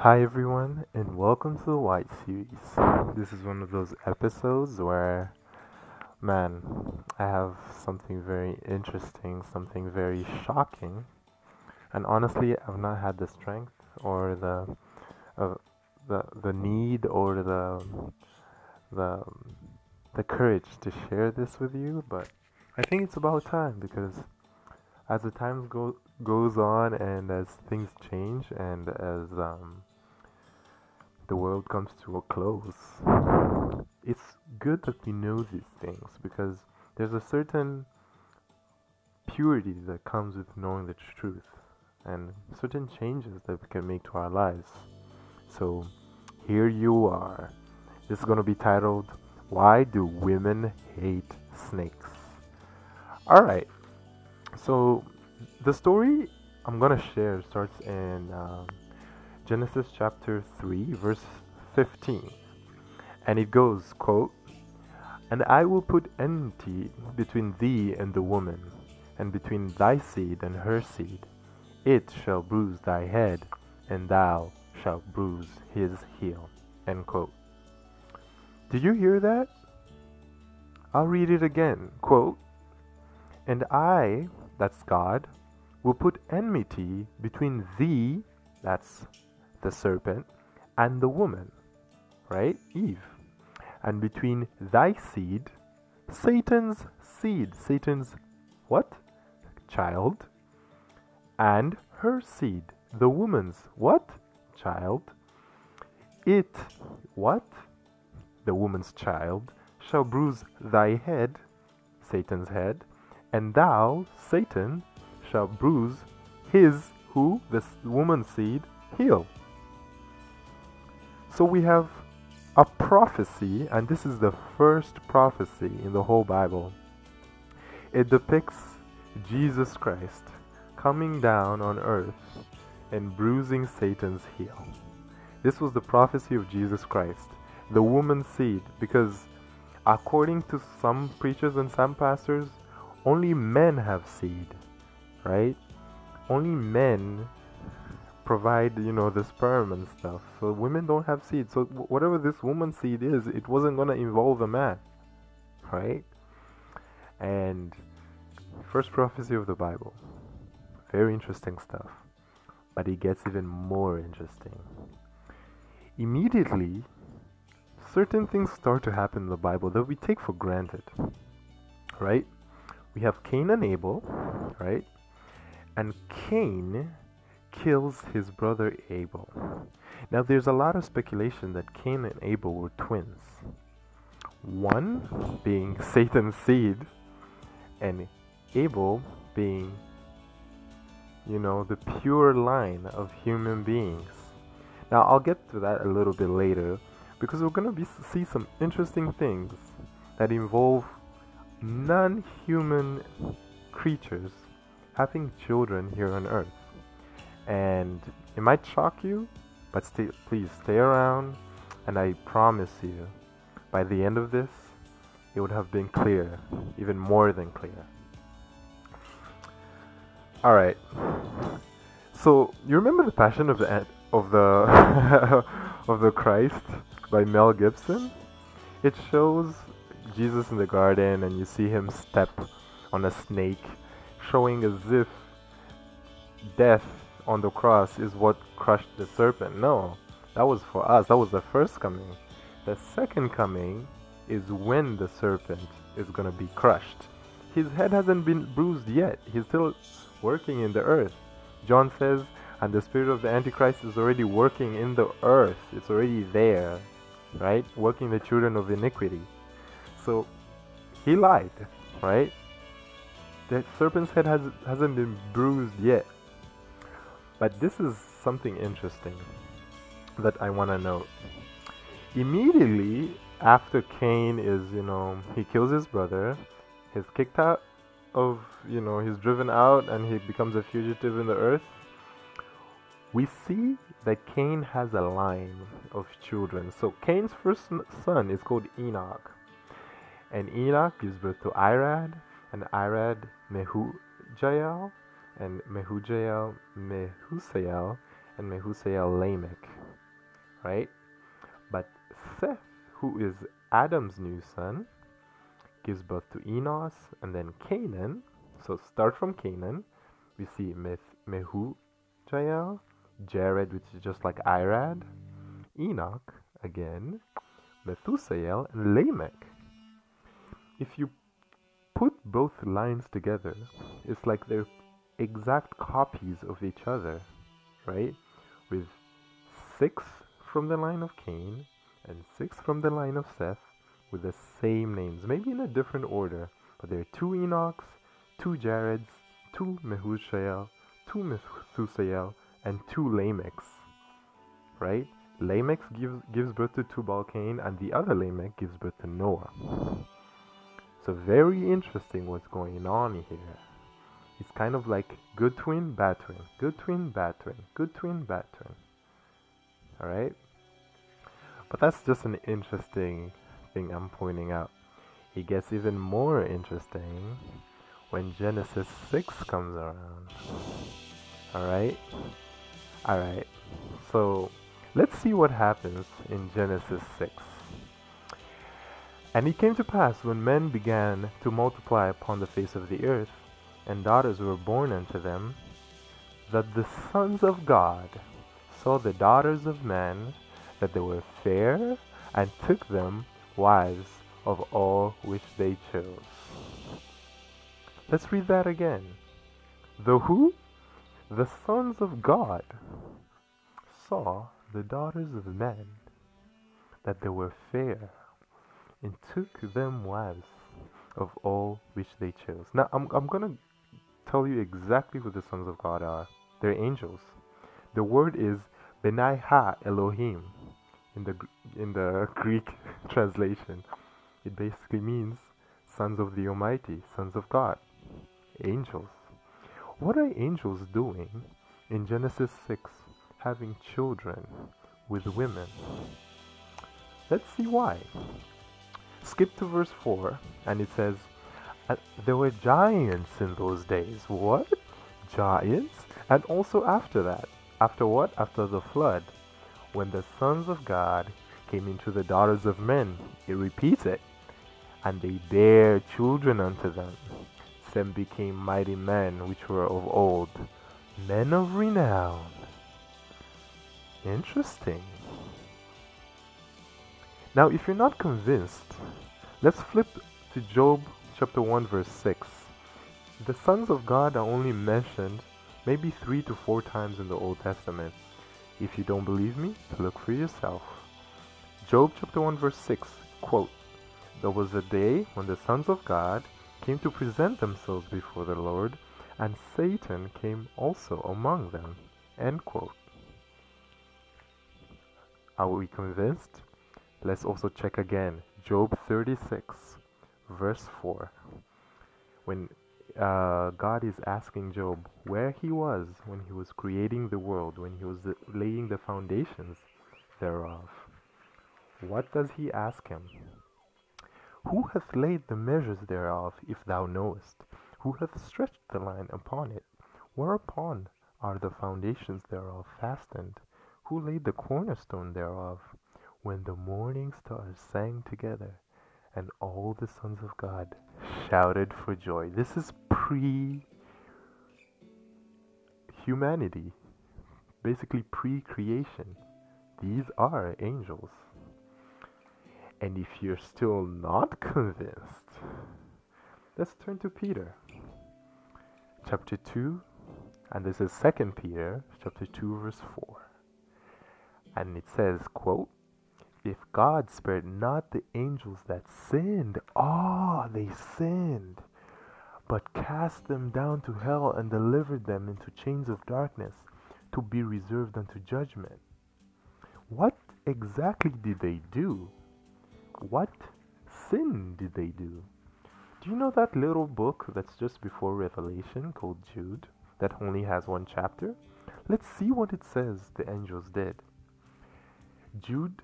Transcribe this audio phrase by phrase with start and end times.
[0.00, 2.46] Hi everyone, and welcome to the White Series.
[3.16, 5.32] This is one of those episodes where,
[6.20, 6.60] man,
[7.18, 11.06] I have something very interesting, something very shocking,
[11.94, 14.76] and honestly, I've not had the strength or the
[15.42, 15.54] uh,
[16.06, 17.82] the the need or the
[18.92, 19.22] the
[20.14, 22.04] the courage to share this with you.
[22.06, 22.28] But
[22.76, 24.24] I think it's about time because
[25.08, 29.82] as the times go goes on and as things change and as um,
[31.28, 32.74] the world comes to a close,
[34.04, 36.58] it's good that we know these things because
[36.96, 37.84] there's a certain
[39.34, 41.46] purity that comes with knowing the truth
[42.04, 44.68] and certain changes that we can make to our lives.
[45.48, 45.86] So
[46.46, 47.52] here you are.
[48.08, 49.06] This is going to be titled
[49.48, 51.32] Why Do Women Hate
[51.70, 52.06] Snakes?
[53.26, 53.66] All right.
[54.56, 55.04] So
[55.64, 56.28] the story
[56.64, 58.66] I'm going to share starts in um,
[59.46, 61.24] Genesis chapter 3 verse
[61.76, 62.30] 15.
[63.28, 64.32] And it goes, quote,
[65.30, 68.60] And I will put enmity between thee and the woman,
[69.20, 71.26] and between thy seed and her seed.
[71.84, 73.46] It shall bruise thy head,
[73.88, 74.50] and thou
[74.82, 76.50] shalt bruise his heel.
[76.88, 77.32] End quote.
[78.70, 79.46] Did you hear that?
[80.92, 81.92] I'll read it again.
[82.00, 82.36] Quote,
[83.46, 84.26] And I,
[84.58, 85.28] that's God,
[85.84, 88.24] will put enmity between thee,
[88.64, 89.06] that's
[89.66, 90.24] the serpent,
[90.78, 91.50] and the woman,
[92.28, 92.56] right?
[92.72, 93.04] Eve.
[93.82, 95.50] And between thy seed,
[96.08, 98.14] Satan's seed, Satan's
[98.68, 98.92] what?
[99.68, 100.24] Child.
[101.38, 102.62] And her seed,
[102.96, 104.08] the woman's what?
[104.56, 105.02] Child.
[106.24, 106.54] It,
[107.16, 107.48] what?
[108.44, 109.50] The woman's child,
[109.80, 111.38] shall bruise thy head,
[112.08, 112.84] Satan's head,
[113.32, 114.84] and thou, Satan,
[115.28, 115.96] shall bruise
[116.52, 117.40] his, who?
[117.50, 118.62] The woman's seed,
[118.96, 119.26] heel.
[121.36, 121.90] So we have
[122.56, 126.72] a prophecy, and this is the first prophecy in the whole Bible.
[127.92, 128.56] It depicts
[129.28, 130.22] Jesus Christ
[130.76, 132.14] coming down on earth
[132.90, 134.66] and bruising Satan's heel.
[135.42, 137.28] This was the prophecy of Jesus Christ,
[137.70, 139.26] the woman's seed, because
[139.86, 142.48] according to some preachers and some pastors,
[143.04, 144.54] only men have seed,
[145.22, 145.56] right?
[146.30, 147.28] Only men
[148.26, 150.20] provide you know the sperm and stuff.
[150.40, 153.94] So women don't have seed so whatever this woman's seed is it wasn't going to
[153.94, 154.78] involve a man
[155.72, 156.04] right?
[157.20, 157.72] And
[158.70, 159.94] first prophecy of the bible.
[160.92, 161.90] Very interesting stuff.
[162.74, 164.58] But it gets even more interesting.
[165.98, 166.84] Immediately
[167.94, 170.82] certain things start to happen in the bible that we take for granted
[172.00, 172.26] right?
[172.94, 174.02] We have cain and abel
[174.58, 174.84] right?
[175.76, 175.94] And
[176.28, 176.90] cain
[177.62, 179.28] kills his brother Abel.
[180.10, 183.22] Now, there's a lot of speculation that Cain and Abel were twins.
[184.42, 186.76] One being Satan's seed,
[187.80, 188.06] and
[188.54, 189.02] Abel
[189.34, 189.72] being,
[191.28, 194.10] you know, the pure line of human beings.
[194.90, 196.78] Now, I'll get to that a little bit later
[197.18, 199.52] because we're going to see some interesting things
[200.18, 200.84] that involve
[201.60, 203.02] non human
[203.72, 204.30] creatures
[204.94, 206.55] having children here on earth
[207.46, 208.00] and
[208.36, 209.28] it might shock you,
[209.72, 211.36] but stay, please stay around,
[211.86, 213.06] and I promise you,
[213.70, 214.50] by the end of this,
[215.34, 216.38] it would have been clear,
[216.78, 217.86] even more than clear.
[220.42, 220.76] All right.
[222.12, 224.38] So you remember the Passion of the of the
[225.88, 226.64] of the Christ
[227.10, 228.10] by Mel Gibson?
[228.82, 229.54] It shows
[230.16, 232.30] Jesus in the garden, and you see him step
[232.92, 233.64] on a snake,
[234.30, 235.08] showing as if
[236.56, 236.84] death
[237.26, 239.58] on the cross is what crushed the serpent.
[239.58, 239.96] No,
[240.34, 241.08] that was for us.
[241.08, 242.16] That was the first coming.
[242.64, 243.86] The second coming
[244.28, 247.04] is when the serpent is going to be crushed.
[247.54, 249.18] His head hasn't been bruised yet.
[249.32, 249.74] He's still
[250.22, 251.12] working in the earth.
[251.66, 252.22] John says,
[252.60, 255.56] and the spirit of the Antichrist is already working in the earth.
[255.72, 256.78] It's already there,
[257.38, 257.64] right?
[257.76, 259.20] Working the children of iniquity.
[260.04, 260.26] So
[261.04, 261.50] he lied,
[262.02, 262.32] right?
[263.48, 266.06] The serpent's head has, hasn't been bruised yet.
[267.38, 269.16] But this is something interesting
[270.18, 271.06] that I want to note.
[272.14, 276.36] Immediately after Cain is, you know, he kills his brother,
[276.94, 277.62] he's kicked out
[278.14, 281.62] of, you know, he's driven out and he becomes a fugitive in the earth.
[283.12, 285.60] We see that Cain has a line
[285.92, 286.72] of children.
[286.80, 287.68] So Cain's first
[288.04, 289.30] son is called Enoch.
[290.32, 292.14] And Enoch gives birth to Irad,
[292.52, 294.90] and Irad Mehujael,
[295.38, 297.98] and Mehujael Mehusael,
[298.38, 299.68] and Mehusael Lamech.
[300.64, 300.88] right?
[301.70, 301.88] But
[302.40, 302.58] Seth,
[302.92, 303.34] who is
[303.72, 304.86] Adam's new son,
[305.84, 308.22] gives birth to Enos and then Canaan.
[308.66, 309.84] So start from Canaan.
[310.38, 310.74] We see
[311.28, 312.80] Mehujael,
[313.26, 315.02] Jared, which is just like Irad,
[315.78, 317.20] Enoch again,
[317.86, 319.46] Methusael, and Lamech.
[320.78, 321.08] If you
[321.94, 323.56] put both lines together,
[324.06, 324.66] it's like they're
[325.18, 327.20] exact copies of each other,
[327.86, 328.14] right?
[328.70, 328.86] With
[329.78, 330.02] six
[330.52, 331.66] from the line of Cain
[332.08, 333.58] and six from the line of Seth
[334.10, 336.48] with the same names, maybe in a different order,
[336.80, 337.84] but there are two Enochs,
[338.40, 339.08] two Jareds,
[339.54, 340.68] two Mehushael,
[341.10, 341.38] two
[341.76, 342.34] Methusael,
[342.64, 343.66] and two Lamechs,
[344.80, 345.06] right?
[345.40, 349.50] Lamech gives, gives birth to Tubal Cain, and the other Lamech gives birth to Noah.
[351.04, 353.65] So very interesting what's going on here.
[354.38, 358.44] It's kind of like good twin, bad twin, good twin, bad twin, good twin, bad
[358.56, 358.74] twin.
[360.00, 360.34] Alright?
[361.68, 363.32] But that's just an interesting
[363.72, 364.70] thing I'm pointing out.
[365.34, 367.36] It gets even more interesting
[368.10, 370.28] when Genesis 6 comes around.
[371.54, 371.98] Alright?
[373.08, 373.46] Alright.
[374.12, 374.50] So
[374.94, 377.32] let's see what happens in Genesis 6.
[379.34, 383.04] And it came to pass when men began to multiply upon the face of the
[383.04, 383.30] earth,
[383.86, 385.54] and daughters were born unto them,
[386.52, 388.08] that the sons of God
[388.82, 390.34] saw the daughters of men,
[390.80, 391.96] that they were fair,
[392.34, 393.24] and took them
[393.56, 394.08] wives
[394.44, 396.20] of all which they chose.
[398.08, 399.04] Let's read that again.
[400.04, 400.54] The who?
[401.30, 402.62] The sons of God
[404.08, 405.86] saw the daughters of men,
[407.04, 408.10] that they were fair,
[409.02, 410.46] and took them wives
[411.16, 412.66] of all which they chose.
[412.74, 413.58] Now, I'm, I'm going to
[414.30, 416.26] tell you exactly who the sons of God are.
[416.60, 417.20] They're angels.
[417.94, 418.58] The word is
[419.02, 420.44] Benai Ha Elohim
[421.14, 421.36] in the,
[421.76, 422.68] in the Greek
[423.08, 423.84] translation.
[424.44, 425.38] It basically means
[425.96, 427.78] sons of the Almighty, sons of God,
[428.64, 429.08] angels.
[429.98, 431.42] What are angels doing
[431.88, 432.90] in Genesis 6
[433.38, 434.46] having children
[435.08, 435.68] with women?
[437.30, 437.98] Let's see why
[439.26, 441.16] skip to verse 4 and it says,
[442.24, 444.24] There were giants in those days.
[444.28, 444.72] What?
[445.34, 445.94] Giants?
[446.28, 447.48] And also after that.
[447.80, 448.32] After what?
[448.38, 449.22] After the flood.
[449.92, 451.32] When the sons of God
[451.70, 453.16] came into the daughters of men.
[453.46, 454.20] It repeats it.
[455.04, 457.16] And they bare children unto them.
[457.92, 460.50] Some became mighty men which were of old,
[461.26, 462.46] men of renown.
[464.24, 465.02] Interesting.
[467.54, 468.92] Now, if you're not convinced,
[469.62, 470.08] let's flip
[470.52, 471.00] to Job
[471.38, 472.48] chapter 1, verse 6.
[473.44, 475.40] The sons of God are only mentioned
[475.84, 478.14] maybe three to four times in the Old Testament.
[478.80, 480.82] If you don't believe me, look for yourself.
[481.88, 483.08] Job chapter 1, verse 6
[483.42, 483.68] quote,
[484.40, 486.42] There was a day when the sons of God
[486.80, 488.96] came to present themselves before the Lord,
[489.38, 491.96] and Satan came also among them.
[492.38, 492.96] End quote.
[495.58, 496.62] Are we convinced?
[497.22, 498.42] Let's also check again.
[498.64, 499.95] Job 36,
[500.48, 501.32] verse 4.
[502.44, 502.68] When
[503.18, 507.96] uh, God is asking Job where he was when he was creating the world, when
[507.98, 508.18] he was
[508.52, 509.78] laying the foundations
[510.40, 510.88] thereof.
[512.00, 513.22] What does he ask him?
[514.68, 517.56] Who hath laid the measures thereof, if thou knowest?
[518.00, 519.84] Who hath stretched the line upon it?
[520.34, 521.08] Whereupon
[521.40, 523.60] are the foundations thereof fastened?
[524.04, 525.80] Who laid the cornerstone thereof?
[526.46, 528.78] when the morning stars sang together
[529.36, 530.96] and all the sons of God
[531.48, 532.48] shouted for joy.
[532.48, 533.82] This is pre
[536.24, 536.92] humanity,
[537.82, 539.36] basically pre creation.
[540.02, 541.30] These are angels.
[543.00, 545.50] And if you're still not convinced,
[546.78, 547.74] let's turn to Peter.
[549.28, 550.00] Chapter 2,
[550.72, 553.50] and this is 2 Peter, chapter 2, verse 4.
[554.76, 555.88] And it says, quote,
[556.66, 561.80] if God spared not the angels that sinned, ah, oh, they sinned,
[562.68, 566.74] but cast them down to hell and delivered them into chains of darkness
[567.32, 568.98] to be reserved unto judgment.
[570.08, 572.30] What exactly did they do?
[573.28, 573.52] What
[574.30, 575.42] sin did they do?
[576.22, 579.86] Do you know that little book that's just before Revelation called Jude
[580.18, 581.54] that only has one chapter?
[582.08, 584.16] Let's see what it says the angels did.
[585.60, 586.02] Jude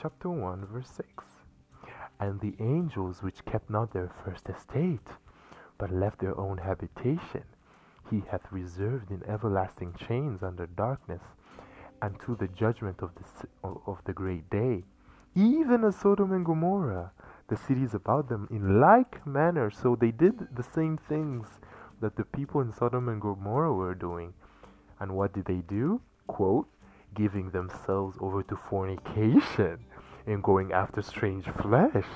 [0.00, 1.24] chapter 1, verse 6.
[2.18, 5.06] And the angels which kept not their first estate,
[5.76, 7.44] but left their own habitation,
[8.10, 11.20] he hath reserved in everlasting chains under darkness,
[12.00, 14.84] and to the judgment of the, of the great day.
[15.34, 17.12] Even as Sodom and Gomorrah,
[17.48, 19.70] the cities about them, in like manner.
[19.70, 21.46] So they did the same things
[22.00, 24.32] that the people in Sodom and Gomorrah were doing.
[24.98, 26.00] And what did they do?
[26.26, 26.68] Quote,
[27.14, 29.78] giving themselves over to fornication
[30.26, 32.06] and going after strange flesh,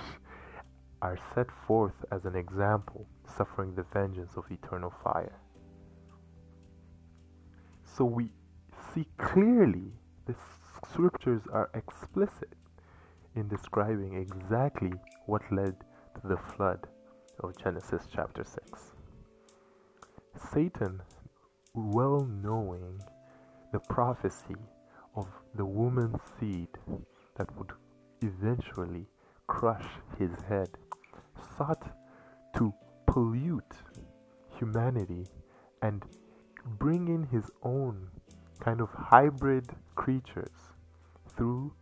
[1.02, 5.38] are set forth as an example, suffering the vengeance of eternal fire.
[7.82, 8.30] So we
[8.94, 9.92] see clearly
[10.26, 10.34] the
[10.82, 12.54] scriptures are explicit
[13.36, 14.92] in describing exactly
[15.26, 15.76] what led
[16.20, 16.86] to the flood
[17.40, 18.62] of Genesis chapter 6.
[20.52, 21.02] Satan,
[21.74, 23.00] well knowing
[23.72, 24.56] the prophecy
[25.16, 26.68] of the woman's seed
[27.37, 27.73] that would
[28.23, 29.06] eventually
[29.47, 29.87] crush
[30.18, 30.68] his head,
[31.56, 31.97] sought
[32.56, 32.73] to
[33.06, 33.75] pollute
[34.59, 35.26] humanity
[35.83, 36.04] and
[36.78, 38.09] bring in his own
[38.61, 40.73] kind of hybrid creatures
[41.37, 41.73] through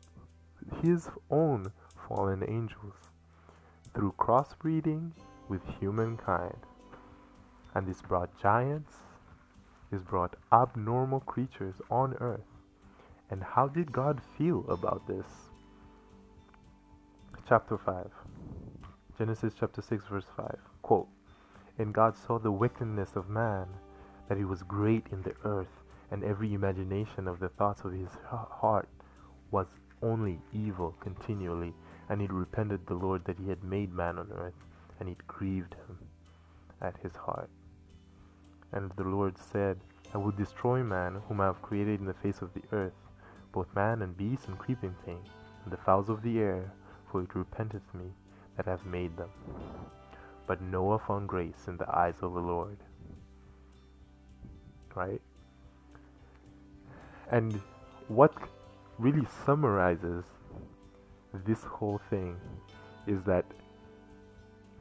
[0.83, 1.67] his own
[2.09, 2.95] fallen angels,
[3.95, 5.12] through crossbreeding
[5.49, 6.57] with humankind.
[7.75, 8.93] And this brought giants,
[9.91, 12.41] this brought abnormal creatures on earth.
[13.33, 15.25] And how did God feel about this?
[17.49, 18.11] Chapter 5.
[19.17, 20.59] Genesis chapter 6, verse 5.
[20.83, 21.09] Quote
[21.79, 23.69] And God saw the wickedness of man,
[24.29, 28.11] that he was great in the earth, and every imagination of the thoughts of his
[28.29, 28.91] heart
[29.51, 29.69] was
[30.03, 31.73] only evil continually.
[32.11, 34.67] And he repented the Lord that he had made man on earth,
[35.01, 35.99] and it grieved him
[36.83, 37.49] at his heart.
[38.73, 39.81] And the Lord said,
[40.12, 42.93] I will destroy man, whom I have created in the face of the earth,
[43.53, 45.21] both man and beast and creeping thing,
[45.65, 46.73] and the fowls of the air,
[47.11, 48.07] for it repenteth me
[48.57, 49.31] that I have made them.
[50.47, 52.79] But Noah found grace in the eyes of the Lord.
[54.95, 55.21] Right?
[57.31, 57.61] And
[58.09, 58.35] what
[58.99, 60.25] really summarizes
[61.47, 62.37] this whole thing
[63.07, 63.45] is that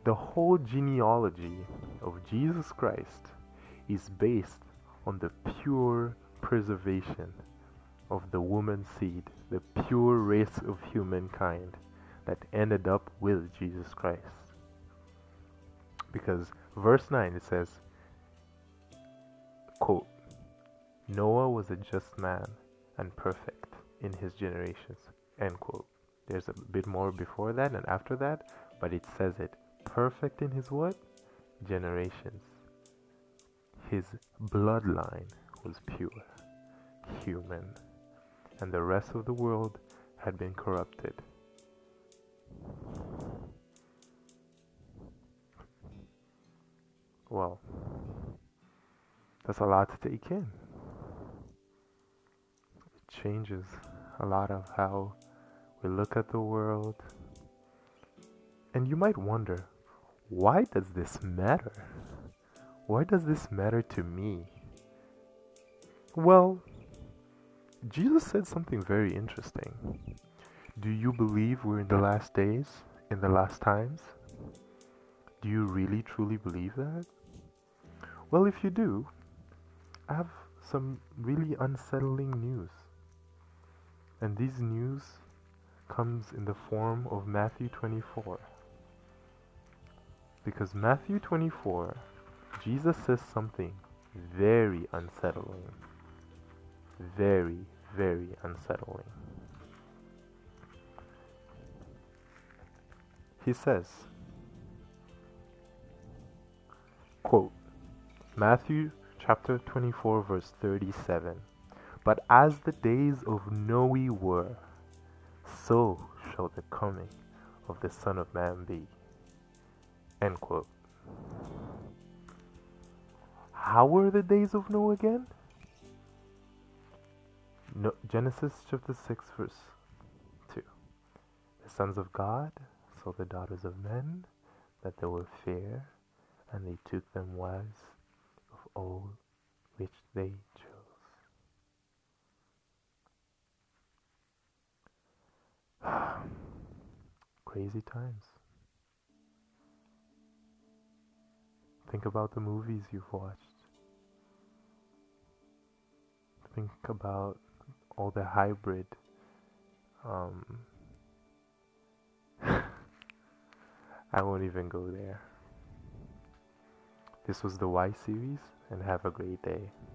[0.04, 1.58] the whole genealogy
[2.02, 3.28] of Jesus Christ
[3.88, 4.64] is based
[5.06, 7.32] on the pure preservation
[8.12, 11.78] of the woman's seed, the pure race of humankind
[12.26, 14.20] that ended up with Jesus Christ.
[16.12, 17.70] Because verse 9 it says,
[19.80, 20.08] quote,
[21.08, 22.46] Noah was a just man
[22.98, 25.00] and perfect in his generations,
[25.40, 25.86] end quote.
[26.28, 29.54] There's a bit more before that and after that, but it says it
[29.86, 30.96] perfect in his what?
[31.68, 32.44] Generations.
[33.90, 34.04] His
[34.42, 35.30] bloodline
[35.64, 36.10] was pure,
[37.26, 37.66] human
[38.62, 39.80] and the rest of the world
[40.18, 41.14] had been corrupted.
[47.30, 47.60] Well,
[49.46, 50.48] that's a lot to take in.
[52.96, 53.66] It changes
[54.20, 55.14] a lot of how
[55.82, 56.96] we look at the world.
[58.74, 59.66] And you might wonder,
[60.30, 61.72] why does this matter?
[62.86, 64.46] Why does this matter to me?
[66.16, 66.62] Well,
[67.90, 69.74] Jesus said something very interesting.
[70.80, 72.68] Do you believe we're in the last days,
[73.10, 74.02] in the last times?
[75.42, 77.06] Do you really truly believe that?
[78.30, 79.08] Well, if you do,
[80.08, 80.30] I have
[80.62, 82.70] some really unsettling news.
[84.22, 85.02] And this news
[85.90, 88.40] comes in the form of Matthew 24.
[90.46, 91.98] Because Matthew 24,
[92.64, 93.74] Jesus says something
[94.38, 95.74] very unsettling
[97.18, 99.04] very, very unsettling.
[103.46, 103.88] He says,
[107.24, 107.52] quote,
[108.36, 111.42] Matthew chapter 24, verse 37
[112.04, 114.58] But as the days of Noe were,
[115.66, 117.10] so shall the coming
[117.68, 118.88] of the Son of Man be.
[120.22, 120.68] End quote.
[123.54, 125.28] How were the days of Noah again?
[127.74, 129.56] No, Genesis chapter 6, verse
[130.54, 130.62] 2.
[131.64, 132.52] The sons of God
[133.02, 134.26] saw the daughters of men,
[134.84, 135.88] that they were fair,
[136.52, 137.78] and they took them wives
[138.52, 139.12] of all
[139.78, 140.68] which they chose.
[147.46, 148.26] Crazy times.
[151.90, 153.40] Think about the movies you've watched.
[156.54, 157.38] Think about
[157.98, 158.86] all the hybrid
[160.06, 160.44] um,
[164.14, 165.22] I won't even go there.
[167.26, 169.72] This was the Y series, and have a great day.